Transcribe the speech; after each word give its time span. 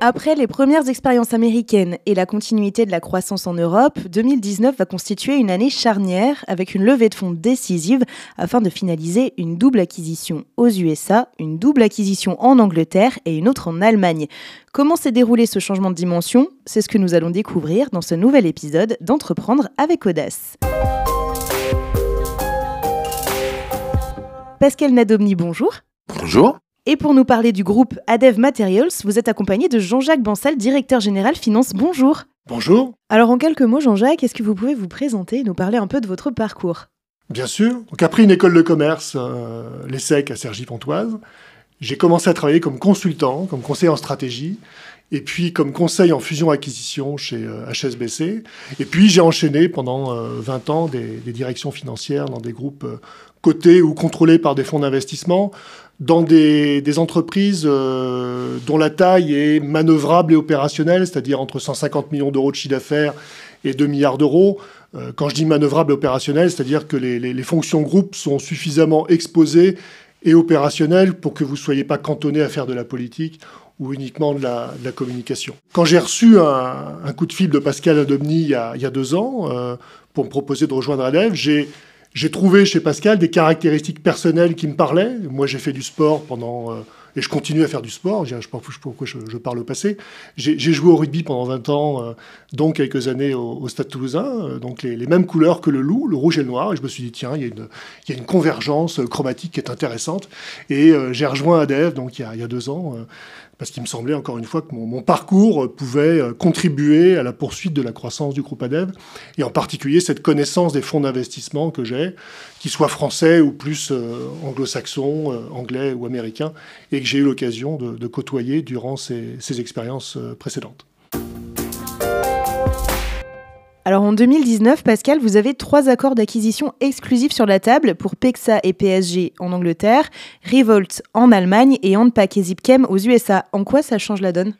Après 0.00 0.36
les 0.36 0.46
premières 0.46 0.88
expériences 0.88 1.34
américaines 1.34 1.98
et 2.06 2.14
la 2.14 2.24
continuité 2.24 2.86
de 2.86 2.90
la 2.90 2.98
croissance 2.98 3.46
en 3.46 3.52
Europe, 3.52 3.98
2019 4.08 4.74
va 4.78 4.86
constituer 4.86 5.36
une 5.36 5.50
année 5.50 5.68
charnière 5.68 6.44
avec 6.46 6.74
une 6.74 6.82
levée 6.82 7.10
de 7.10 7.14
fonds 7.14 7.32
décisive 7.32 8.04
afin 8.38 8.62
de 8.62 8.70
finaliser 8.70 9.34
une 9.36 9.58
double 9.58 9.80
acquisition 9.80 10.44
aux 10.56 10.68
USA, 10.68 11.28
une 11.38 11.58
double 11.58 11.82
acquisition 11.82 12.42
en 12.42 12.58
Angleterre 12.58 13.18
et 13.26 13.36
une 13.36 13.48
autre 13.50 13.68
en 13.68 13.82
Allemagne. 13.82 14.28
Comment 14.72 14.96
s'est 14.96 15.12
déroulé 15.12 15.44
ce 15.44 15.58
changement 15.58 15.90
de 15.90 15.96
dimension? 15.96 16.48
C'est 16.64 16.80
ce 16.80 16.88
que 16.88 16.96
nous 16.96 17.12
allons 17.12 17.30
découvrir 17.30 17.90
dans 17.90 18.00
ce 18.00 18.14
nouvel 18.14 18.46
épisode 18.46 18.96
d'Entreprendre 19.02 19.68
avec 19.76 20.06
audace. 20.06 20.54
Pascal 24.60 24.92
Nadomni, 24.92 25.36
bonjour. 25.36 25.72
Bonjour. 26.18 26.58
Et 26.84 26.96
pour 26.96 27.14
nous 27.14 27.24
parler 27.24 27.52
du 27.52 27.62
groupe 27.62 27.94
Adev 28.08 28.40
Materials, 28.40 28.88
vous 29.04 29.16
êtes 29.16 29.28
accompagné 29.28 29.68
de 29.68 29.78
Jean-Jacques 29.78 30.22
Bansal, 30.22 30.56
directeur 30.56 30.98
général 30.98 31.36
finance. 31.36 31.70
Bonjour. 31.74 32.24
Bonjour. 32.48 32.94
Alors 33.08 33.30
en 33.30 33.38
quelques 33.38 33.62
mots, 33.62 33.78
Jean-Jacques, 33.78 34.24
est-ce 34.24 34.34
que 34.34 34.42
vous 34.42 34.56
pouvez 34.56 34.74
vous 34.74 34.88
présenter 34.88 35.38
et 35.38 35.44
nous 35.44 35.54
parler 35.54 35.78
un 35.78 35.86
peu 35.86 36.00
de 36.00 36.08
votre 36.08 36.32
parcours? 36.32 36.86
Bien 37.30 37.46
sûr. 37.46 37.72
Donc 37.88 38.02
après 38.02 38.24
une 38.24 38.32
école 38.32 38.52
de 38.52 38.62
commerce, 38.62 39.16
euh, 39.16 39.86
l'ESSEC 39.86 40.32
à 40.32 40.36
Cergy-Pontoise, 40.36 41.20
j'ai 41.80 41.96
commencé 41.96 42.28
à 42.28 42.34
travailler 42.34 42.58
comme 42.58 42.80
consultant, 42.80 43.46
comme 43.46 43.62
conseiller 43.62 43.90
en 43.90 43.96
stratégie, 43.96 44.58
et 45.10 45.20
puis 45.20 45.52
comme 45.52 45.72
conseil 45.72 46.12
en 46.12 46.20
fusion-acquisition 46.20 47.16
chez 47.16 47.46
HSBC. 47.72 48.22
Euh, 48.24 48.40
et 48.78 48.84
puis 48.84 49.08
j'ai 49.08 49.20
enchaîné 49.20 49.68
pendant 49.68 50.12
20 50.14 50.68
euh, 50.68 50.72
ans 50.72 50.86
des, 50.86 51.32
directions 51.32 51.70
financières 51.70 52.26
dans 52.26 52.40
des 52.40 52.52
groupes 52.52 52.86
cotés 53.40 53.82
ou 53.82 53.94
contrôlés 53.94 54.38
par 54.38 54.54
des 54.54 54.64
fonds 54.64 54.80
d'investissement, 54.80 55.52
dans 56.00 56.22
des, 56.22 56.98
entreprises 56.98 57.64
euh, 57.66 58.58
dont 58.66 58.78
la 58.78 58.90
taille 58.90 59.34
est 59.34 59.60
manœuvrable 59.60 60.32
et 60.32 60.36
opérationnelle, 60.36 61.06
c'est-à-dire 61.06 61.40
entre 61.40 61.58
150 61.58 62.12
millions 62.12 62.30
d'euros 62.30 62.50
de 62.50 62.56
chiffre 62.56 62.74
d'affaires 62.74 63.14
et 63.64 63.74
2 63.74 63.86
milliards 63.86 64.18
d'euros. 64.18 64.60
Euh, 64.94 65.12
quand 65.14 65.28
je 65.28 65.34
dis 65.34 65.44
manœuvrable 65.44 65.92
et 65.92 65.94
opérationnel, 65.94 66.50
c'est-à-dire 66.50 66.86
que 66.86 66.96
les, 66.96 67.18
les, 67.18 67.34
les, 67.34 67.42
fonctions 67.42 67.82
groupes 67.82 68.14
sont 68.14 68.38
suffisamment 68.38 69.06
exposées 69.08 69.76
et 70.24 70.34
opérationnelles 70.34 71.14
pour 71.14 71.34
que 71.34 71.44
vous 71.44 71.52
ne 71.52 71.58
soyez 71.58 71.84
pas 71.84 71.98
cantonné 71.98 72.40
à 72.40 72.48
faire 72.48 72.66
de 72.66 72.72
la 72.72 72.84
politique 72.84 73.40
ou 73.78 73.92
uniquement 73.92 74.34
de 74.34 74.42
la, 74.42 74.72
communication. 74.94 75.56
Quand 75.72 75.84
j'ai 75.84 75.98
reçu 75.98 76.38
un, 76.38 77.12
coup 77.16 77.26
de 77.26 77.32
fil 77.32 77.50
de 77.50 77.58
Pascal 77.58 77.98
Adomni 77.98 78.42
il 78.42 78.48
y 78.48 78.54
a, 78.54 78.90
deux 78.90 79.14
ans 79.14 79.50
euh, 79.50 79.76
pour 80.14 80.24
me 80.24 80.30
proposer 80.30 80.66
de 80.66 80.74
rejoindre 80.74 81.04
Adev, 81.04 81.34
j'ai 81.34 82.30
trouvé 82.30 82.64
chez 82.64 82.80
Pascal 82.80 83.18
des 83.18 83.30
caractéristiques 83.30 84.02
personnelles 84.02 84.54
qui 84.54 84.66
me 84.66 84.74
parlaient. 84.74 85.16
Moi, 85.30 85.46
j'ai 85.46 85.58
fait 85.58 85.72
du 85.72 85.82
sport 85.82 86.22
pendant... 86.24 86.72
Euh, 86.72 86.80
et 87.16 87.22
je 87.22 87.28
continue 87.28 87.64
à 87.64 87.68
faire 87.68 87.82
du 87.82 87.90
sport. 87.90 88.26
Je 88.26 88.36
ne 88.36 88.40
sais 88.40 88.48
pas 88.48 88.60
pourquoi 88.80 89.06
je, 89.06 89.36
parle 89.38 89.58
au 89.58 89.64
passé. 89.64 89.96
J'ai 90.36 90.56
joué 90.58 90.92
au 90.92 90.96
rugby 90.96 91.22
pendant 91.24 91.44
20 91.44 91.68
ans, 91.68 92.02
euh, 92.02 92.12
dont 92.52 92.70
quelques 92.70 93.08
années 93.08 93.34
au, 93.34 93.66
Stade 93.68 93.88
toulousain. 93.88 94.24
Euh, 94.24 94.58
donc 94.58 94.82
les, 94.82 95.06
mêmes 95.06 95.26
couleurs 95.26 95.60
que 95.60 95.70
le 95.70 95.80
loup, 95.80 96.06
le 96.06 96.16
rouge 96.16 96.38
et 96.38 96.42
le 96.42 96.48
noir. 96.48 96.72
Et 96.72 96.76
je 96.76 96.82
me 96.82 96.88
suis 96.88 97.02
dit, 97.02 97.10
tiens, 97.10 97.32
il 97.36 97.42
y 97.42 98.12
a 98.12 98.16
une, 98.16 98.24
convergence 98.24 99.00
chromatique 99.10 99.52
qui 99.52 99.60
est 99.60 99.70
intéressante. 99.70 100.28
Et 100.70 100.92
j'ai 101.12 101.26
rejoint 101.26 101.60
ADEF, 101.60 101.94
donc 101.94 102.18
il 102.18 102.22
y 102.22 102.42
a, 102.42 102.46
deux 102.46 102.68
ans, 102.68 102.96
parce 103.58 103.70
qu'il 103.70 103.82
me 103.82 103.88
semblait 103.88 104.14
encore 104.14 104.38
une 104.38 104.44
fois 104.44 104.62
que 104.62 104.74
mon, 104.74 105.02
parcours 105.02 105.74
pouvait 105.74 106.20
contribuer 106.38 107.16
à 107.16 107.22
la 107.22 107.32
poursuite 107.32 107.72
de 107.72 107.82
la 107.82 107.92
croissance 107.92 108.34
du 108.34 108.42
groupe 108.42 108.62
ADEV, 108.62 108.92
et 109.36 109.42
en 109.42 109.50
particulier 109.50 110.00
cette 110.00 110.22
connaissance 110.22 110.72
des 110.72 110.82
fonds 110.82 111.00
d'investissement 111.00 111.70
que 111.70 111.84
j'ai, 111.84 112.14
qu'ils 112.60 112.70
soient 112.70 112.88
français 112.88 113.40
ou 113.40 113.52
plus 113.52 113.90
euh, 113.90 114.28
anglo-saxons, 114.44 115.32
euh, 115.32 115.48
anglais 115.52 115.92
ou 115.92 116.06
américains, 116.06 116.52
et 116.92 117.00
que 117.00 117.06
j'ai 117.06 117.18
eu 117.18 117.24
l'occasion 117.24 117.76
de, 117.76 118.06
côtoyer 118.06 118.62
durant 118.62 118.96
ces, 118.96 119.36
ces 119.40 119.60
expériences 119.60 120.16
euh, 120.16 120.34
précédentes. 120.34 120.86
Alors 123.84 124.02
en 124.02 124.12
2019, 124.12 124.82
Pascal, 124.82 125.18
vous 125.18 125.36
avez 125.36 125.54
trois 125.54 125.88
accords 125.88 126.14
d'acquisition 126.14 126.74
exclusifs 126.80 127.32
sur 127.32 127.46
la 127.46 127.58
table 127.58 127.94
pour 127.94 128.16
Pexa 128.16 128.60
et 128.62 128.72
PSG 128.72 129.32
en 129.38 129.52
Angleterre, 129.52 130.10
Revolt 130.44 131.02
en 131.14 131.32
Allemagne 131.32 131.78
et 131.82 131.96
Anpak 131.96 132.36
et 132.36 132.42
Zipchem 132.42 132.86
aux 132.90 132.98
USA. 132.98 133.46
En 133.52 133.64
quoi 133.64 133.82
ça 133.82 133.98
change 133.98 134.20
la 134.20 134.32
donne? 134.32 134.54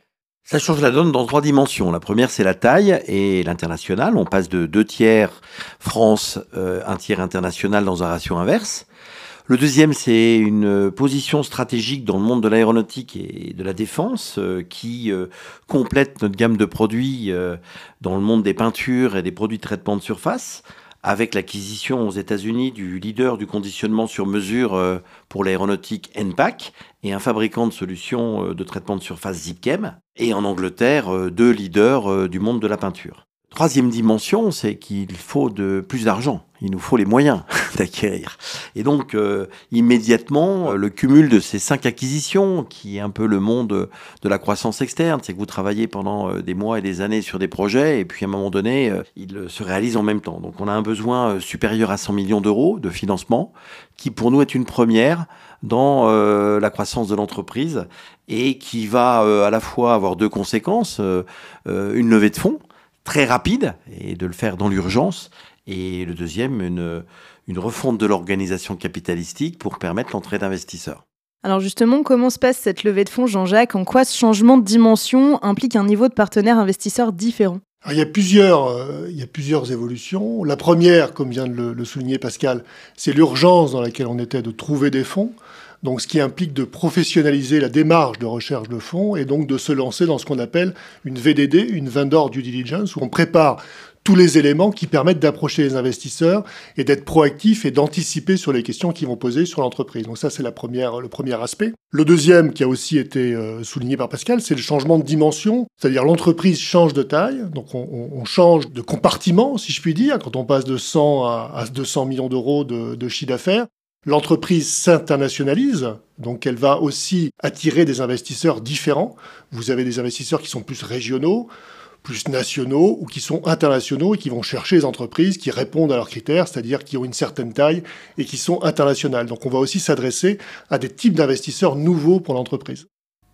Ça 0.51 0.59
change 0.59 0.81
la 0.81 0.91
donne 0.91 1.13
dans 1.13 1.27
trois 1.27 1.43
dimensions. 1.43 1.93
La 1.93 2.01
première, 2.01 2.31
c'est 2.31 2.43
la 2.43 2.55
taille 2.55 3.03
et 3.07 3.43
l'international. 3.43 4.17
On 4.17 4.25
passe 4.25 4.49
de 4.49 4.65
deux 4.65 4.87
tiers 4.87 5.43
France, 5.79 6.39
euh, 6.57 6.81
un 6.87 6.97
tiers 6.97 7.21
international 7.21 7.85
dans 7.85 8.03
un 8.03 8.07
ratio 8.07 8.37
inverse. 8.37 8.87
Le 9.51 9.57
deuxième, 9.57 9.95
c'est 9.95 10.37
une 10.37 10.91
position 10.91 11.43
stratégique 11.43 12.05
dans 12.05 12.19
le 12.19 12.23
monde 12.23 12.43
de 12.43 12.49
l'aéronautique 12.49 13.17
et 13.17 13.55
de 13.55 13.65
la 13.65 13.73
défense 13.73 14.39
euh, 14.39 14.63
qui 14.63 15.11
euh, 15.11 15.27
complète 15.67 16.21
notre 16.21 16.37
gamme 16.37 16.59
de 16.59 16.67
produits 16.67 17.33
euh, 17.33 17.57
dans 18.03 18.15
le 18.15 18.21
monde 18.21 18.43
des 18.43 18.53
peintures 18.53 19.17
et 19.17 19.23
des 19.23 19.33
produits 19.33 19.57
de 19.57 19.63
traitement 19.63 19.97
de 19.97 20.03
surface 20.03 20.63
avec 21.03 21.35
l'acquisition 21.35 22.07
aux 22.09 22.11
États-Unis 22.11 22.73
du 22.73 22.99
leader 22.99 23.39
du 23.39 23.47
conditionnement 23.47 24.07
sur 24.07 24.27
mesure 24.27 24.75
euh, 24.75 24.99
pour 25.29 25.45
l'aéronautique 25.45 26.11
NPAC 26.17 26.73
et 27.03 27.13
un 27.13 27.19
fabricant 27.19 27.67
de 27.67 27.73
solutions 27.73 28.47
euh, 28.51 28.55
de 28.55 28.65
traitement 28.65 28.97
de 28.97 29.03
surface 29.03 29.37
Zipchem, 29.37 29.99
et 30.17 30.35
en 30.35 30.45
Angleterre, 30.45 31.15
euh, 31.15 31.31
deux 31.31 31.51
leaders 31.51 32.29
du 32.29 32.41
monde 32.41 32.61
de 32.61 32.67
la 32.67 32.77
peinture. 32.77 33.28
Troisième 33.51 33.89
dimension, 33.89 34.51
c'est 34.51 34.77
qu'il 34.77 35.17
faut 35.17 35.49
de 35.49 35.85
plus 35.87 36.05
d'argent. 36.05 36.45
Il 36.61 36.71
nous 36.71 36.79
faut 36.79 36.97
les 36.97 37.07
moyens 37.07 37.43
d'acquérir. 37.77 38.37
Et 38.77 38.83
donc, 38.83 39.15
euh, 39.15 39.47
immédiatement, 39.73 40.73
le 40.73 40.91
cumul 40.91 41.29
de 41.29 41.41
ces 41.41 41.59
cinq 41.59 41.87
acquisitions, 41.87 42.63
qui 42.65 42.99
est 42.99 43.01
un 43.01 43.11
peu 43.11 43.27
le 43.27 43.41
monde 43.41 43.89
de 44.23 44.29
la 44.29 44.39
croissance 44.39 44.83
externe, 44.83 45.21
c'est 45.23 45.33
que 45.33 45.39
vous 45.39 45.47
travaillez 45.47 45.87
pendant 45.87 46.35
des 46.35 46.55
mois 46.55 46.79
et 46.79 46.83
des 46.83 47.01
années 47.01 47.23
sur 47.23 47.39
des 47.39 47.49
projets, 47.49 48.01
et 48.01 48.05
puis 48.05 48.25
à 48.25 48.29
un 48.29 48.31
moment 48.31 48.51
donné, 48.51 48.91
euh, 48.91 49.03
ils 49.17 49.47
se 49.49 49.63
réalisent 49.63 49.97
en 49.97 50.03
même 50.03 50.21
temps. 50.21 50.41
Donc, 50.41 50.61
on 50.61 50.69
a 50.69 50.73
un 50.73 50.83
besoin 50.83 51.41
supérieur 51.41 51.91
à 51.91 51.97
100 51.97 52.13
millions 52.13 52.41
d'euros 52.41 52.79
de 52.79 52.91
financement, 52.91 53.53
qui 53.97 54.11
pour 54.11 54.31
nous 54.31 54.41
est 54.41 54.55
une 54.55 54.65
première 54.65 55.27
dans 55.63 56.09
euh, 56.09 56.61
la 56.61 56.71
croissance 56.71 57.09
de 57.09 57.15
l'entreprise, 57.15 57.87
et 58.29 58.59
qui 58.59 58.87
va 58.87 59.23
euh, 59.23 59.45
à 59.45 59.51
la 59.51 59.61
fois 59.61 59.95
avoir 59.95 60.17
deux 60.17 60.29
conséquences, 60.29 61.01
euh, 61.01 61.25
une 61.67 62.09
levée 62.09 62.31
de 62.31 62.37
fonds, 62.37 62.59
très 63.09 63.25
rapide 63.25 63.75
et 63.99 64.17
de 64.17 64.27
le 64.27 64.35
faire 64.35 64.59
dans 64.59 64.69
l'urgence. 64.69 65.31
Et 65.67 66.05
le 66.05 66.13
deuxième, 66.13 66.61
une, 66.61 67.05
une 67.47 67.59
refonte 67.59 67.97
de 67.97 68.05
l'organisation 68.05 68.77
capitalistique 68.77 69.59
pour 69.59 69.79
permettre 69.79 70.11
l'entrée 70.13 70.39
d'investisseurs. 70.39 71.07
Alors 71.43 71.61
justement, 71.61 72.03
comment 72.03 72.29
se 72.29 72.39
passe 72.39 72.59
cette 72.59 72.85
levée 72.85 73.05
de 73.05 73.09
fonds, 73.09 73.27
Jean-Jacques? 73.27 73.75
En 73.77 73.85
quoi 73.85 74.05
ce 74.05 74.15
changement 74.15 74.59
de 74.59 74.65
dimension 74.65 75.43
implique 75.43 75.75
un 75.75 75.87
niveau 75.87 76.09
de 76.09 76.13
partenaire 76.13 76.59
investisseur 76.59 77.15
différent? 77.15 77.61
Alors, 77.83 77.95
il, 77.95 77.99
y 77.99 78.03
a 78.03 78.07
plusieurs, 78.07 78.67
euh, 78.67 79.07
il 79.09 79.17
y 79.17 79.23
a 79.23 79.27
plusieurs 79.27 79.73
évolutions. 79.73 80.45
La 80.45 80.57
première, 80.57 81.15
comme 81.15 81.31
vient 81.31 81.47
de 81.47 81.55
le, 81.55 81.73
le 81.73 81.85
souligner 81.87 82.19
Pascal, 82.19 82.63
c'est 82.95 83.15
l'urgence 83.15 83.73
dans 83.73 83.81
laquelle 83.81 84.09
on 84.09 84.19
était 84.19 84.43
de 84.43 84.51
trouver 84.51 84.91
des 84.91 85.05
fonds 85.05 85.33
donc 85.83 86.01
ce 86.01 86.07
qui 86.07 86.21
implique 86.21 86.53
de 86.53 86.65
professionnaliser 86.65 87.61
la 87.61 87.69
démarche 87.69 88.19
de 88.19 88.27
recherche 88.27 88.69
de 88.69 88.79
fonds 88.79 89.17
et 89.17 89.25
donc 89.25 89.47
de 89.47 89.59
se 89.59 89.73
lancer 89.73 90.07
dans 90.07 90.19
ce 90.19 90.27
qu'on 90.27 90.39
appelle 90.39 90.75
une 91.05 91.19
VDD, 91.19 91.55
une 91.71 91.89
vendor 91.89 92.31
due 92.31 92.43
diligence, 92.43 92.97
où 92.97 93.01
on 93.03 93.09
prépare 93.09 93.63
tous 94.09 94.17
les 94.17 94.39
éléments 94.39 94.71
qui 94.71 94.87
permettent 94.87 95.19
d'approcher 95.19 95.63
les 95.65 95.77
investisseurs 95.77 96.43
et 96.79 96.85
d'être 96.85 97.05
proactif 97.05 97.67
et 97.67 97.71
d'anticiper 97.71 98.39
sur 98.39 98.55
les 98.55 98.63
questions 98.63 98.91
qu'ils 98.91 99.07
vont 99.07 99.17
poser 99.17 99.45
sur 99.45 99.61
l'entreprise. 99.61 100.05
Donc 100.05 100.17
ça, 100.17 100.31
c'est 100.31 100.43
le 100.43 100.51
premier 100.51 101.35
aspect. 101.35 101.75
Le 101.91 102.07
deuxième, 102.07 102.55
qui 102.55 102.63
a 102.63 102.69
aussi 102.69 102.97
été 102.97 103.35
euh, 103.35 103.63
souligné 103.65 103.99
par 103.99 104.09
Pascal, 104.09 104.41
c'est 104.41 104.55
le 104.55 104.63
changement 104.63 104.99
de 104.99 105.05
dimension, 105.05 105.67
c'est-à-dire 105.77 106.05
l'entreprise 106.05 106.59
change 106.59 106.95
de 106.95 107.03
taille, 107.03 107.45
donc 107.53 107.75
on, 107.75 108.25
change 108.25 108.71
de 108.71 108.81
compartiment, 108.81 109.59
si 109.59 109.73
je 109.73 109.81
puis 109.83 109.95
dire, 109.95 110.19
quand 110.19 110.37
on 110.37 110.45
passe 110.45 110.65
de 110.65 110.77
100 110.77 111.25
à, 111.25 111.53
à 111.55 111.67
200 111.67 112.07
millions 112.07 112.29
d'euros 112.29 112.65
de, 112.65 112.95
de 112.95 113.09
chiffre 113.09 113.29
d'affaires. 113.29 113.67
L'entreprise 114.07 114.73
s'internationalise, 114.73 115.97
donc 116.19 116.47
elle 116.47 116.57
va 116.57 116.81
aussi 116.81 117.31
attirer 117.41 117.85
des 117.85 118.01
investisseurs 118.01 118.61
différents. 118.61 119.17
Vous 119.51 119.71
avez 119.71 119.85
des 119.85 119.99
investisseurs 119.99 120.41
qui 120.41 120.49
sont 120.49 120.63
plus 120.63 120.83
régionaux, 120.83 121.49
plus 122.03 122.29
nationaux 122.29 122.97
ou 123.01 123.07
qui 123.07 123.21
sont 123.21 123.47
internationaux 123.47 124.15
et 124.15 124.19
qui 124.19 124.31
vont 124.31 124.43
chercher 124.43 124.77
les 124.77 124.85
entreprises 124.85 125.37
qui 125.37 125.51
répondent 125.51 125.93
à 125.93 125.97
leurs 125.97 126.09
critères, 126.09 126.49
c'est-à-dire 126.49 126.85
qui 126.85 126.97
ont 126.97 127.05
une 127.05 127.13
certaine 127.13 127.53
taille 127.53 127.83
et 128.17 128.25
qui 128.25 128.37
sont 128.37 128.63
internationales. 128.63 129.27
Donc 129.27 129.45
on 129.47 129.51
va 129.51 129.59
aussi 129.59 129.81
s'adresser 129.81 130.39
à 130.71 130.79
des 130.79 130.89
types 130.89 131.15
d'investisseurs 131.15 131.77
nouveaux 131.77 132.21
pour 132.21 132.35
l'entreprise. 132.35 132.87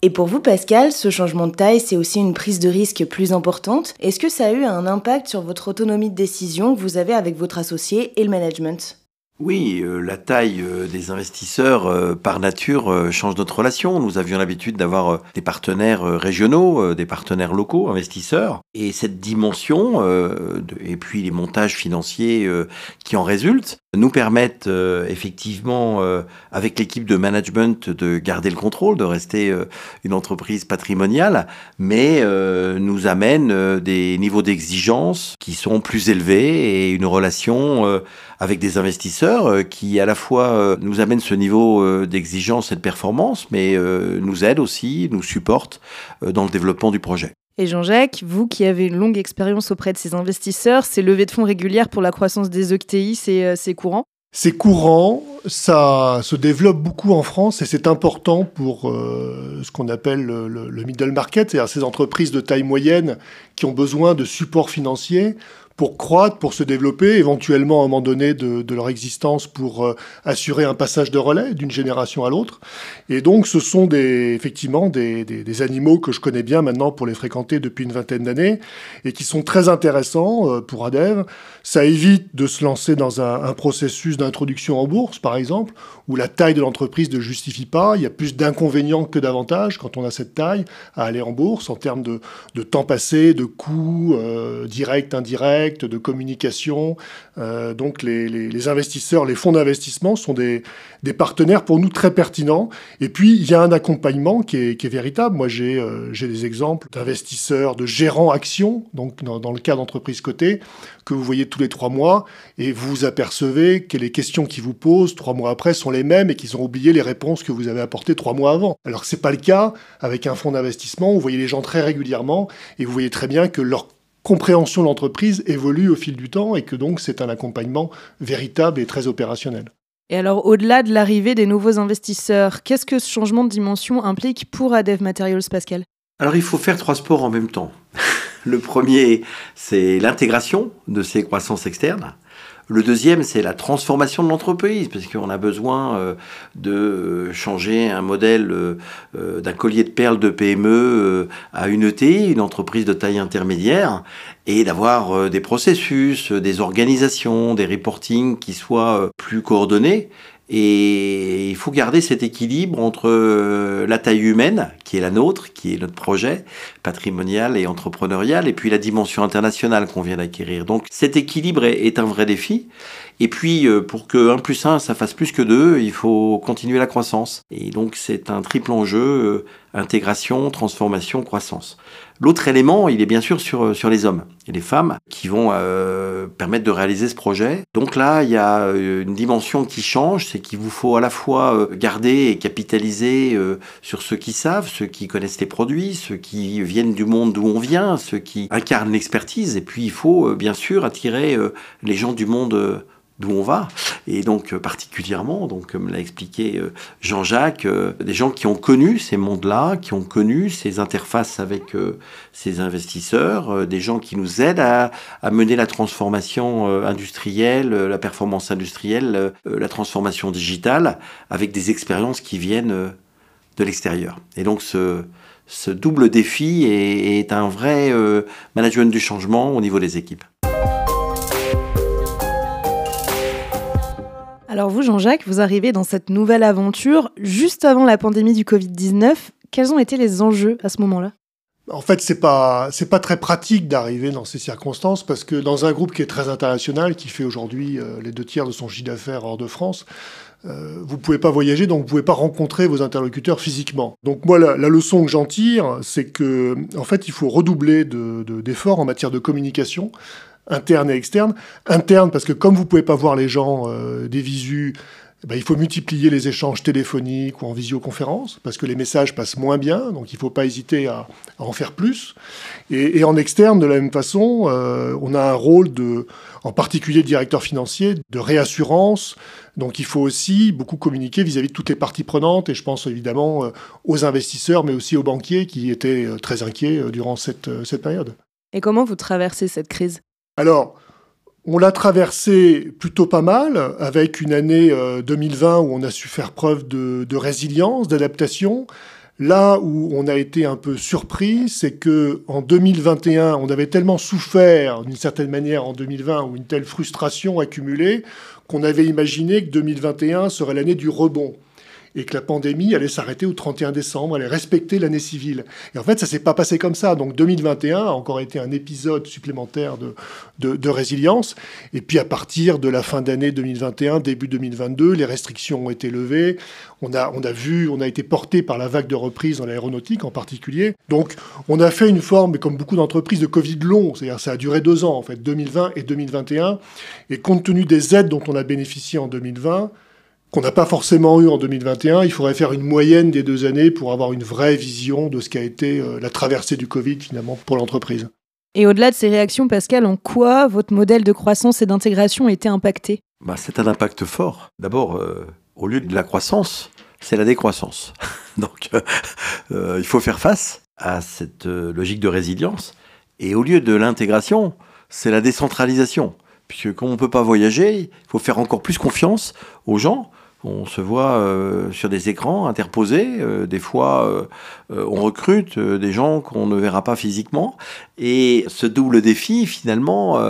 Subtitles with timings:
[0.02, 3.32] Et pour vous, Pascal, ce changement de taille, c'est aussi une prise de risque plus
[3.32, 3.94] importante.
[4.00, 7.14] Est-ce que ça a eu un impact sur votre autonomie de décision que vous avez
[7.14, 9.04] avec votre associé et le management?
[9.40, 13.98] Oui, euh, la taille euh, des investisseurs, euh, par nature, change notre relation.
[13.98, 18.60] Nous avions l'habitude d'avoir des partenaires régionaux, des partenaires locaux, investisseurs.
[18.75, 22.48] Et cette dimension, de, et puis les montages financiers
[23.04, 28.56] qui en résultent, nous permettent euh, effectivement, euh, avec l'équipe de management, de garder le
[28.56, 29.67] contrôle, de rester euh,
[30.05, 31.46] une entreprise patrimoniale,
[31.79, 32.25] mais
[32.79, 38.02] nous amènent des niveaux d'exigence qui sont plus élevés et une relation
[38.38, 43.49] avec des investisseurs qui à la fois nous amènent ce niveau d'exigence et de performance,
[43.50, 45.81] mais nous aident aussi, nous supportent
[46.23, 47.32] dans le développement du projet.
[47.56, 51.31] Et Jean-Jacques, vous qui avez une longue expérience auprès de ces investisseurs, ces levées de
[51.31, 54.05] fonds régulières pour la croissance des ECTI, euh, c'est courant?
[54.33, 59.87] C'est courant, ça se développe beaucoup en France et c'est important pour euh, ce qu'on
[59.87, 63.19] appelle le, le, middle market, c'est-à-dire ces entreprises de taille moyenne
[63.55, 65.37] qui ont besoin de support financier
[65.76, 69.97] pour croître, pour se développer, éventuellement à un moment donné de, leur existence pour euh,
[70.25, 72.61] assurer un passage de relais d'une génération à l'autre.
[73.09, 77.15] Et donc ce sont des, effectivement des, animaux que je connais bien maintenant pour les
[77.15, 78.61] fréquenter depuis une vingtaine d'années
[79.05, 81.25] et qui sont très intéressants euh, pour Adev.
[81.62, 85.75] Ça évite de se lancer dans un, processus d'introduction en bourse, par exemple,
[86.09, 87.97] où la taille de l'entreprise ne justifie pas.
[87.97, 91.32] Il y a plus d'inconvénients que d'avantages quand on a cette taille à aller en
[91.32, 92.20] bourse en termes de,
[92.55, 96.96] de temps passé, de coûts euh, directs, indirects de communication.
[97.38, 100.62] Euh, donc les, investisseurs, les fonds d'investissement sont des,
[101.16, 102.69] partenaires pour nous très pertinents.
[103.00, 105.37] Et puis il y a un accompagnement qui est, véritable.
[105.37, 110.61] Moi euh, j'ai des exemples d'investisseurs, de gérants actions, donc dans, le cas d'entreprises cotées,
[111.05, 112.25] que vous voyez tous les trois mois
[112.58, 116.05] et vous vous apercevez que les questions qu'ils vous posent trois mois après sont les
[116.05, 118.76] mêmes et qu'ils ont oublié les réponses que vous avez apportées trois mois avant.
[118.84, 121.12] Alors que c'est pas le cas avec un fonds d'investissement.
[121.12, 123.88] Vous voyez les gens très régulièrement et vous voyez très bien que leur
[124.25, 127.91] compréhension de l'entreprise évolue au fil du temps et que donc c'est un accompagnement
[128.21, 129.67] véritable et très opérationnel.
[130.11, 134.50] Et alors, au-delà de l'arrivée des nouveaux investisseurs, qu'est-ce que ce changement de dimension implique
[134.50, 135.85] pour Adev Materials, Pascal?
[136.19, 137.73] Alors, il faut faire trois sports en même temps.
[138.44, 139.23] Le premier,
[139.55, 142.15] c'est l'intégration de ces croissances externes.
[142.69, 146.14] Le deuxième, c'est la transformation de l'entreprise, parce qu'on a besoin euh,
[146.55, 152.32] de changer un modèle euh, d'un collier de perles de PME euh, à une ETI,
[152.32, 154.02] une entreprise de taille intermédiaire,
[154.46, 160.10] et d'avoir des processus, des organisations, des reporting qui soient plus coordonnés
[160.50, 165.55] et il faut garder cet équilibre entre euh, la taille humaine, qui est la nôtre,
[165.55, 166.44] qui est notre projet
[166.82, 170.67] patrimonial et entrepreneurial, et puis la dimension internationale qu'on vient d'acquérir.
[170.67, 172.69] Donc cet équilibre est, un vrai défi.
[173.20, 176.38] Et puis euh, pour que 1 plus 1, ça fasse plus que 2, il faut
[176.44, 177.41] continuer la croissance.
[177.50, 181.79] Et donc c'est un triple enjeu, euh, intégration, transformation, croissance.
[182.25, 185.50] L'autre élément, il est bien sûr sur, sur les hommes et les femmes qui vont
[185.53, 187.65] euh, permettre de réaliser ce projet.
[187.75, 191.03] Donc là, il y a euh, une dimension qui change, c'est qu'il vous faut à
[191.03, 193.38] la fois euh, garder et capitaliser
[193.82, 197.47] sur ceux qui savent, ceux qui connaissent les produits, ceux qui viennent du monde d'où
[197.47, 201.37] on vient, ceux qui incarnent l'expertise, et puis il faut bien sûr attirer
[201.82, 202.85] les gens du monde
[203.19, 203.69] d'où on va.
[204.06, 208.56] Et donc euh, particulièrement, donc comme l'a expliqué euh, Jean-Jacques, euh, des gens qui ont
[208.56, 211.76] connu ces mondes-là, qui ont connu ces interfaces avec
[212.32, 214.90] ces investisseurs, des gens qui nous aident à,
[215.31, 220.99] mener la transformation industrielle, la performance industrielle, la transformation digitale,
[221.31, 222.93] avec des expériences qui viennent
[223.56, 224.20] de l'extérieur.
[224.37, 225.05] Et donc ce,
[225.46, 227.93] ce double défi est, est un vrai
[228.55, 230.25] management du changement au niveau des équipes.
[234.55, 239.17] Alors vous, Jean-Jacques, vous arrivez dans cette nouvelle aventure juste avant la pandémie du Covid-19.
[239.51, 241.11] Quels ont été les enjeux à ce moment-là?
[241.69, 245.65] En fait, c'est pas c'est pas très pratique d'arriver dans ces circonstances parce que dans
[245.65, 248.69] un groupe qui est très international, qui fait aujourd'hui euh, les deux tiers de son
[248.69, 249.87] chiffre d'affaires hors de France,
[250.44, 253.96] euh, vous pouvez pas voyager, donc vous pouvez pas rencontrer vos interlocuteurs physiquement.
[254.05, 258.77] Donc moi, la, leçon que j'en tire, c'est que en fait, il faut redoubler d'efforts
[258.77, 259.91] de, en matière de communication
[260.46, 261.34] interne et externe.
[261.67, 264.74] Interne parce que comme vous pouvez pas voir les gens euh, des visus,
[265.24, 269.15] eh ben, il faut multiplier les échanges téléphoniques ou en visioconférence parce que les messages
[269.15, 271.08] passent moins bien, donc il ne faut pas hésiter à,
[271.39, 272.15] en faire plus.
[272.70, 276.06] Et, en externe, de la même façon, euh, on a un rôle de,
[276.43, 279.17] en particulier directeur financier, de réassurance.
[279.56, 282.86] Donc il faut aussi beaucoup communiquer vis-à-vis de toutes les parties prenantes, et je pense
[282.86, 283.51] évidemment euh,
[283.84, 288.15] aux investisseurs, mais aussi aux banquiers qui étaient très inquiets durant cette, cette période.
[288.53, 290.03] Et comment vous traversez cette crise?
[290.36, 290.74] Alors,
[291.46, 294.74] on l'a traversé plutôt pas mal, avec une année
[295.05, 298.67] 2020 euh, où on a su faire preuve de, résilience, d'adaptation.
[299.20, 303.96] Là où on a été un peu surpris, c'est que en 2021, on avait tellement
[303.96, 308.03] souffert d'une certaine manière en 2020 ou une telle frustration accumulée
[308.48, 311.36] qu'on avait imaginé que 2021 serait l'année du rebond.
[311.96, 315.44] Et que la pandémie allait s'arrêter au 31 décembre, allait respecter l'année civile.
[315.74, 316.94] Et en fait, ça s'est pas passé comme ça.
[316.94, 319.77] Donc 2021 a encore été un épisode supplémentaire
[320.39, 321.36] de, résilience.
[321.72, 325.91] Et puis à partir de la fin d'année 2021, début 2022, les restrictions ont été
[325.91, 326.39] levées.
[326.82, 329.46] On a, on a vu, on a été porté par la vague de reprise dans
[329.46, 330.74] l'aéronautique en particulier.
[330.89, 331.15] Donc
[331.48, 333.94] on a fait une forme, comme beaucoup d'entreprises, de Covid long.
[333.94, 336.58] C'est-à-dire ça a duré deux ans, en fait, 2020 et 2021.
[337.10, 339.70] Et compte tenu des aides dont on a bénéficié en 2020,
[340.34, 342.03] qu'on n'a pas forcément eu en 2021.
[342.03, 345.31] Il faudrait faire une moyenne des deux années pour avoir une vraie vision de ce
[345.31, 348.08] qu'a été euh, la traversée du Covid finalement pour l'entreprise.
[348.56, 352.32] Et au-delà de ces réactions, Pascal, en quoi votre modèle de croissance et d'intégration a
[352.32, 352.98] été impacté?
[353.24, 354.48] Bah, C'est un impact fort.
[354.58, 355.24] D'abord, euh,
[355.55, 357.93] au lieu de la croissance, c'est la décroissance.
[358.36, 358.81] Donc, euh,
[359.53, 362.74] euh, il faut faire face à cette euh, logique de résilience.
[363.20, 364.55] Et au lieu de l'intégration,
[364.88, 366.14] c'est la décentralisation.
[366.48, 369.32] Puisque comme on ne peut pas voyager, il faut faire encore plus confiance
[369.67, 370.10] aux gens.
[370.44, 373.17] On se voit euh, sur des écrans interposés.
[373.19, 377.56] euh, des fois, euh, on recrute des gens qu'on ne verra pas physiquement.
[377.96, 380.20] Et ce double défi, finalement,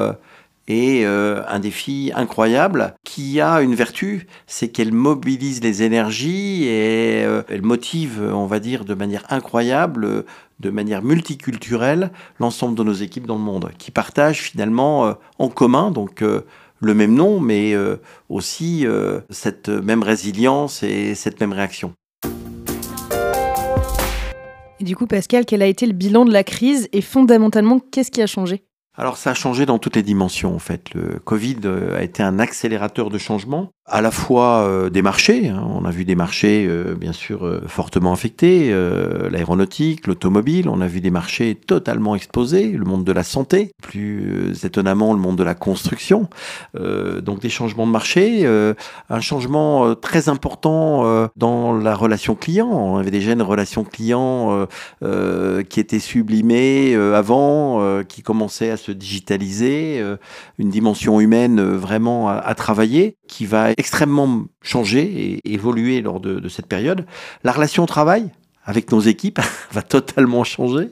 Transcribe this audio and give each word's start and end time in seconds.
est 0.69 1.05
un 1.05 1.59
défi 1.59 2.13
incroyable 2.15 2.95
qui 3.05 3.41
a 3.41 3.61
une 3.61 3.75
vertu, 3.75 4.27
c'est 4.47 4.69
qu'elle 4.69 4.93
mobilise 4.93 5.63
les 5.63 5.83
énergies 5.83 6.65
et 6.65 7.27
elle 7.49 7.63
motive, 7.63 8.23
on 8.33 8.47
va 8.47 8.61
dire, 8.61 8.85
de 8.85 8.95
manière 8.95 9.25
incroyable, 9.31 10.25
de 10.61 10.71
manière 10.71 11.03
multiculturelle, 11.03 12.11
l'ensemble 12.39 12.77
de 12.77 12.83
nos 12.83 12.93
équipes 12.93 13.27
dans 13.27 13.37
le 13.37 13.43
monde, 13.43 13.71
qui 13.79 13.91
partagent 13.91 14.43
finalement 14.43 15.17
en 15.39 15.49
commun, 15.49 15.91
donc 15.91 16.23
le 16.85 16.95
même 16.95 17.15
nom, 17.15 17.41
mais 17.41 17.75
euh, 17.75 17.97
aussi 18.29 18.87
euh, 18.87 19.21
cette 19.31 19.69
même 19.69 20.03
résilience 20.03 20.83
et 20.83 21.15
cette 21.15 21.41
même 21.41 21.53
réaction. 21.53 21.93
Et 24.81 24.85
du 24.85 24.97
coup, 24.97 25.07
Pascal, 25.07 25.45
quel 25.47 25.63
a 25.63 25.67
été 25.67 25.87
le 25.87 25.93
bilan 25.93 26.25
de 26.25 26.33
la 26.33 26.45
crise 26.45 26.89
et 26.93 27.01
fondamentalement, 27.01 27.79
qu'est-ce 27.79 28.11
qui 28.11 28.23
a 28.23 28.27
changé? 28.27 28.65
Alors 28.97 29.17
ça 29.17 29.33
a 29.33 29.35
changé 29.35 29.67
dans 29.67 29.79
toutes 29.79 29.97
les 29.97 30.03
dimensions 30.03 30.55
en 30.55 30.61
fait. 30.61 30.95
Le 30.95 31.19
Covid 31.19 31.59
euh, 31.65 31.99
a 31.99 32.03
été 32.03 32.23
un 32.23 32.39
accélérateur 32.39 33.11
de 33.11 33.19
changement, 33.19 33.71
à 33.87 34.01
la 34.01 34.11
fois 34.11 34.67
euh, 34.67 34.89
des 34.89 35.03
marchés. 35.03 35.49
hein. 35.49 35.63
On 35.69 35.85
a 35.85 35.91
vu 35.91 36.05
des 36.07 36.15
marchés 36.15 36.67
euh, 36.67 36.95
bien 36.95 37.13
sûr 37.13 37.45
euh, 37.47 37.63
fortement 37.67 38.13
affectés, 38.13 38.71
euh, 38.73 39.29
l'aéronautique, 39.29 40.07
l'automobile. 40.07 40.71
On 40.71 40.81
a 40.81 40.87
vu 40.87 41.03
des 41.03 41.11
marchés 41.11 41.55
totalement 41.55 42.15
exposés, 42.15 42.69
le 42.69 42.85
monde 42.85 43.05
de 43.05 43.13
la 43.13 43.23
santé, 43.23 43.73
plus 43.83 44.53
euh, 44.53 44.67
étonnamment 44.67 45.13
le 45.13 45.19
monde 45.19 45.37
de 45.37 45.43
la 45.43 45.55
construction. 45.55 46.29
Euh, 46.81 47.21
donc 47.21 47.41
des 47.41 47.51
changements 47.51 47.87
de 47.87 47.93
marché, 47.93 48.47
un 48.47 49.21
changement 49.21 49.95
très 49.95 50.29
important 50.29 51.29
dans 51.37 51.75
la 51.75 51.95
relation 51.95 52.35
client. 52.35 52.69
On 52.69 52.97
avait 52.97 53.11
déjà 53.11 53.33
une 53.33 53.43
relation 53.43 53.85
client 53.85 54.67
qui 55.03 55.81
était 55.81 55.99
sublimée 55.99 56.95
avant, 56.95 58.03
qui 58.09 58.23
commençait 58.23 58.71
à 58.71 58.77
se 58.77 58.93
digitaliser, 58.93 60.03
une 60.59 60.71
dimension 60.71 61.21
humaine 61.21 61.61
vraiment 61.61 62.29
à, 62.29 62.35
à 62.35 62.55
travailler, 62.55 63.17
qui 63.29 63.47
va 63.47 63.74
extrêmement 63.77 64.45
changer 64.63 65.03
et 65.03 65.53
évoluer 65.53 66.01
lors 66.01 66.21
de 66.21 66.49
cette 66.49 66.67
période. 66.67 67.07
La 67.43 67.53
relation 67.53 67.83
au 67.83 67.87
travail 67.87 68.31
avec 68.65 68.91
nos 68.91 69.01
équipes 69.01 69.41
va 69.73 69.83
totalement 69.83 70.45
changer, 70.45 70.91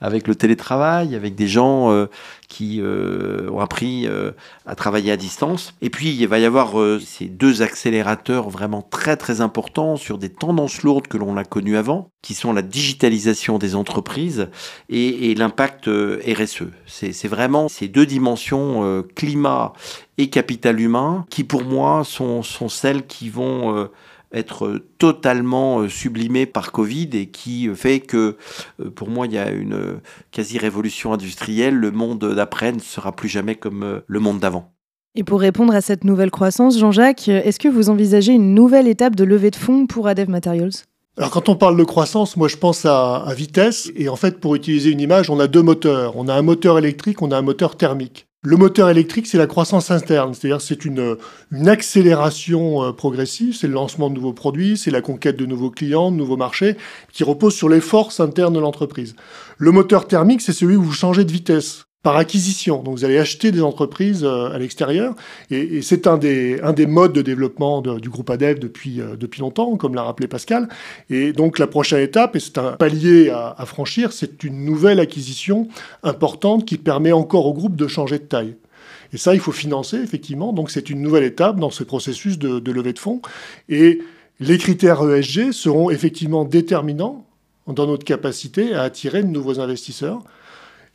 avec 0.00 0.26
le 0.28 0.34
télétravail, 0.34 1.14
avec 1.14 1.34
des 1.34 1.48
gens 1.48 1.90
euh, 1.90 2.06
qui 2.52 2.82
euh, 2.82 3.48
ont 3.50 3.60
appris 3.60 4.06
euh, 4.06 4.32
à 4.66 4.74
travailler 4.74 5.10
à 5.10 5.16
distance. 5.16 5.72
Et 5.80 5.88
puis, 5.88 6.14
il 6.14 6.28
va 6.28 6.38
y 6.38 6.44
avoir 6.44 6.78
euh, 6.78 7.00
ces 7.00 7.24
deux 7.24 7.62
accélérateurs 7.62 8.50
vraiment 8.50 8.82
très 8.82 9.16
très 9.16 9.40
importants 9.40 9.96
sur 9.96 10.18
des 10.18 10.28
tendances 10.28 10.82
lourdes 10.82 11.06
que 11.06 11.16
l'on 11.16 11.38
a 11.38 11.44
connues 11.44 11.78
avant, 11.78 12.10
qui 12.20 12.34
sont 12.34 12.52
la 12.52 12.60
digitalisation 12.60 13.56
des 13.56 13.74
entreprises 13.74 14.50
et, 14.90 15.30
et 15.30 15.34
l'impact 15.34 15.88
euh, 15.88 16.20
RSE. 16.26 16.64
C'est 16.86 17.28
vraiment 17.28 17.68
ces 17.68 17.88
deux 17.88 18.04
dimensions, 18.04 18.84
euh, 18.84 19.02
climat 19.16 19.72
et 20.18 20.28
capital 20.28 20.78
humain, 20.78 21.24
qui 21.30 21.44
pour 21.44 21.64
moi 21.64 22.04
sont, 22.04 22.42
sont 22.42 22.68
celles 22.68 23.06
qui 23.06 23.30
vont... 23.30 23.88
euh, 24.34 24.38
être 24.38 24.80
totalement 24.98 25.80
euh, 25.80 25.88
sublimé 25.88 26.46
par 26.46 26.72
Covid 26.72 27.10
et 27.12 27.26
qui 27.26 27.68
euh, 27.68 27.74
fait 27.74 28.00
que, 28.00 28.36
euh, 28.80 28.90
pour 28.90 29.08
moi, 29.08 29.26
il 29.26 29.32
y 29.32 29.38
a 29.38 29.50
une 29.50 29.74
euh, 29.74 30.00
quasi-révolution 30.30 31.12
industrielle. 31.12 31.74
Le 31.74 31.90
monde 31.90 32.34
d'après 32.34 32.72
ne 32.72 32.80
sera 32.80 33.12
plus 33.14 33.28
jamais 33.28 33.54
comme 33.54 33.82
euh, 33.82 34.00
le 34.06 34.20
monde 34.20 34.40
d'avant. 34.40 34.72
Et 35.14 35.24
pour 35.24 35.40
répondre 35.40 35.74
à 35.74 35.80
cette 35.82 36.04
nouvelle 36.04 36.30
croissance, 36.30 36.78
Jean-Jacques, 36.78 37.28
est-ce 37.28 37.58
que 37.58 37.68
vous 37.68 37.90
envisagez 37.90 38.32
une 38.32 38.54
nouvelle 38.54 38.88
étape 38.88 39.14
de 39.14 39.24
levée 39.24 39.50
de 39.50 39.56
fonds 39.56 39.86
pour 39.86 40.08
Adev 40.08 40.30
Materials? 40.30 40.72
Alors 41.18 41.30
quand 41.30 41.50
on 41.50 41.56
parle 41.56 41.76
de 41.76 41.84
croissance, 41.84 42.38
moi 42.38 42.48
je 42.48 42.56
pense 42.56 42.86
à, 42.86 43.16
à 43.16 43.34
vitesse. 43.34 43.92
Et 43.94 44.08
en 44.08 44.16
fait, 44.16 44.40
pour 44.40 44.54
utiliser 44.54 44.90
une 44.90 45.00
image, 45.00 45.28
on 45.28 45.38
a 45.38 45.46
deux 45.46 45.60
moteurs. 45.60 46.16
On 46.16 46.28
a 46.28 46.34
un 46.34 46.40
moteur 46.40 46.78
électrique, 46.78 47.20
on 47.20 47.30
a 47.30 47.36
un 47.36 47.42
moteur 47.42 47.76
thermique. 47.76 48.26
Le 48.44 48.56
moteur 48.56 48.90
électrique, 48.90 49.28
c'est 49.28 49.38
la 49.38 49.46
croissance 49.46 49.92
interne, 49.92 50.34
c'est-à-dire 50.34 50.60
c'est 50.60 50.84
une, 50.84 51.16
une 51.52 51.68
accélération 51.68 52.82
euh, 52.82 52.92
progressive, 52.92 53.54
c'est 53.54 53.68
le 53.68 53.74
lancement 53.74 54.10
de 54.10 54.16
nouveaux 54.16 54.32
produits, 54.32 54.76
c'est 54.76 54.90
la 54.90 55.00
conquête 55.00 55.36
de 55.36 55.46
nouveaux 55.46 55.70
clients, 55.70 56.10
de 56.10 56.16
nouveaux 56.16 56.36
marchés, 56.36 56.76
qui 57.12 57.22
repose 57.22 57.54
sur 57.54 57.68
les 57.68 57.80
forces 57.80 58.18
internes 58.18 58.54
de 58.54 58.58
l'entreprise. 58.58 59.14
Le 59.58 59.70
moteur 59.70 60.08
thermique, 60.08 60.40
c'est 60.40 60.52
celui 60.52 60.74
où 60.74 60.82
vous 60.82 60.92
changez 60.92 61.24
de 61.24 61.30
vitesse 61.30 61.84
par 62.02 62.16
acquisition. 62.16 62.82
Donc 62.82 62.98
vous 62.98 63.04
allez 63.04 63.18
acheter 63.18 63.52
des 63.52 63.62
entreprises 63.62 64.24
euh, 64.24 64.50
à 64.52 64.58
l'extérieur, 64.58 65.14
et, 65.50 65.82
c'est 65.82 66.06
un 66.06 66.18
des, 66.18 66.60
un 66.62 66.72
des 66.72 66.86
modes 66.86 67.12
de 67.12 67.22
développement 67.22 67.80
du 67.80 68.08
groupe 68.08 68.30
ADEV 68.30 68.58
depuis, 68.58 69.00
euh, 69.00 69.16
depuis 69.16 69.40
longtemps, 69.40 69.76
comme 69.76 69.94
l'a 69.94 70.02
rappelé 70.02 70.28
Pascal. 70.28 70.68
Et 71.10 71.32
donc 71.32 71.58
la 71.58 71.66
prochaine 71.66 72.00
étape, 72.00 72.36
et 72.36 72.40
c'est 72.40 72.58
un 72.58 72.72
palier 72.72 73.30
à, 73.30 73.54
à 73.56 73.66
franchir, 73.66 74.12
c'est 74.12 74.42
une 74.44 74.64
nouvelle 74.64 75.00
acquisition 75.00 75.68
importante 76.02 76.64
qui 76.64 76.78
permet 76.78 77.12
encore 77.12 77.46
au 77.46 77.54
groupe 77.54 77.76
de 77.76 77.86
changer 77.86 78.18
de 78.18 78.24
taille. 78.24 78.56
Et 79.12 79.18
ça, 79.18 79.34
il 79.34 79.40
faut 79.40 79.52
financer, 79.52 79.98
effectivement. 79.98 80.52
Donc 80.52 80.70
c'est 80.70 80.88
une 80.88 81.02
nouvelle 81.02 81.24
étape 81.24 81.60
dans 81.60 81.70
ce 81.70 81.84
processus 81.84 82.38
de, 82.38 82.58
de 82.60 82.72
levée 82.72 82.94
de 82.94 82.98
fonds. 82.98 83.20
Et 83.68 84.00
les 84.40 84.58
critères 84.58 85.02
ESG 85.02 85.52
seront 85.52 85.90
effectivement 85.90 86.44
déterminants 86.44 87.26
dans 87.66 87.86
notre 87.86 88.04
capacité 88.04 88.74
à 88.74 88.82
attirer 88.82 89.22
de 89.22 89.28
nouveaux 89.28 89.60
investisseurs. 89.60 90.22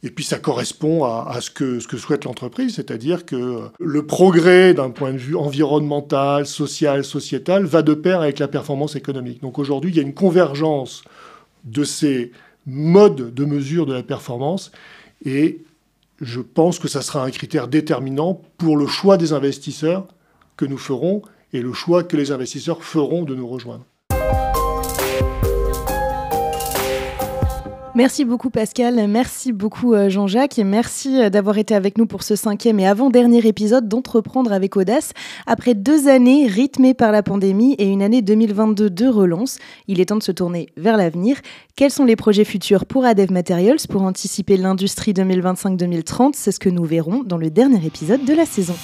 Et 0.03 0.11
puis 0.11 0.23
ça 0.23 0.37
correspond 0.37 1.05
à, 1.05 1.39
ce, 1.41 1.49
que, 1.49 1.79
ce 1.79 1.87
que 1.87 1.97
souhaite 1.97 2.25
l'entreprise, 2.25 2.75
c'est-à-dire 2.75 3.25
que 3.25 3.35
euh, 3.35 3.69
le 3.79 4.05
progrès 4.05 4.75
d'un 4.75 4.91
point 4.91 5.11
de 5.11 5.17
vue 5.17 5.35
environnemental, 5.35 6.45
social, 6.45 7.03
sociétal 7.03 7.65
va 7.65 7.81
de 7.81 7.95
pair 7.95 8.21
avec 8.21 8.37
la 8.37 8.47
performance 8.47 8.95
économique. 8.95 9.41
Donc 9.41 9.57
aujourd'hui, 9.57 9.91
il 9.91 9.97
y 9.97 9.99
a 9.99 10.03
une 10.03 10.13
convergence 10.13 11.03
de 11.63 11.83
ces 11.83 12.31
modes 12.67 13.33
de 13.33 13.45
mesure 13.45 13.87
de 13.87 13.93
la 13.93 14.03
performance 14.03 14.71
et 15.25 15.63
je 16.21 16.41
pense 16.41 16.77
que 16.77 16.87
ça 16.87 17.01
sera 17.01 17.23
un 17.23 17.31
critère 17.31 17.67
déterminant 17.67 18.41
pour 18.57 18.77
le 18.77 18.85
choix 18.87 19.17
des 19.17 19.33
investisseurs 19.33 20.07
que 20.57 20.65
nous 20.65 20.77
ferons 20.77 21.23
et 21.53 21.61
le 21.61 21.73
choix 21.73 22.03
que 22.03 22.17
les 22.17 22.31
investisseurs 22.31 22.83
feront 22.83 23.23
de 23.23 23.33
nous 23.33 23.47
rejoindre. 23.47 23.85
Merci 27.97 28.25
beaucoup 28.25 28.51
Pascal, 28.51 29.07
merci 29.07 29.51
beaucoup 29.51 29.95
euh, 29.95 30.07
Jean-Jacques 30.07 30.59
et 30.59 30.63
merci 30.63 31.19
euh, 31.19 31.31
d'avoir 31.31 31.57
été 31.57 31.73
avec 31.73 31.97
nous 31.97 32.05
pour 32.05 32.21
ce 32.21 32.35
cinquième 32.35 32.79
et 32.79 32.85
avant-dernier 32.87 33.39
épisode 33.47 33.87
d'Entreprendre 33.87 34.51
avec 34.51 34.77
Audace. 34.77 35.13
Après 35.47 35.73
deux 35.73 36.07
années 36.07 36.45
rythmées 36.45 36.93
par 36.93 37.11
la 37.11 37.23
pandémie 37.23 37.73
et 37.79 37.87
une 37.87 38.03
année 38.03 38.21
2022 38.21 38.91
de 38.91 39.07
relance, 39.07 39.57
il 39.87 39.99
est 39.99 40.05
temps 40.05 40.17
de 40.17 40.21
se 40.21 40.31
tourner 40.31 40.69
vers 40.77 40.95
l'avenir. 40.95 41.37
Quels 41.75 41.89
sont 41.89 42.05
les 42.05 42.15
projets 42.15 42.45
futurs 42.45 42.85
pour 42.85 43.03
Adev 43.03 43.31
Materials 43.31 43.87
pour 43.89 44.03
anticiper 44.03 44.57
l'industrie 44.57 45.13
2025-2030 45.13 46.33
C'est 46.33 46.51
ce 46.51 46.59
que 46.59 46.69
nous 46.69 46.85
verrons 46.85 47.23
dans 47.23 47.37
le 47.37 47.49
dernier 47.49 47.83
épisode 47.83 48.23
de 48.23 48.33
la 48.35 48.45
saison. 48.45 48.75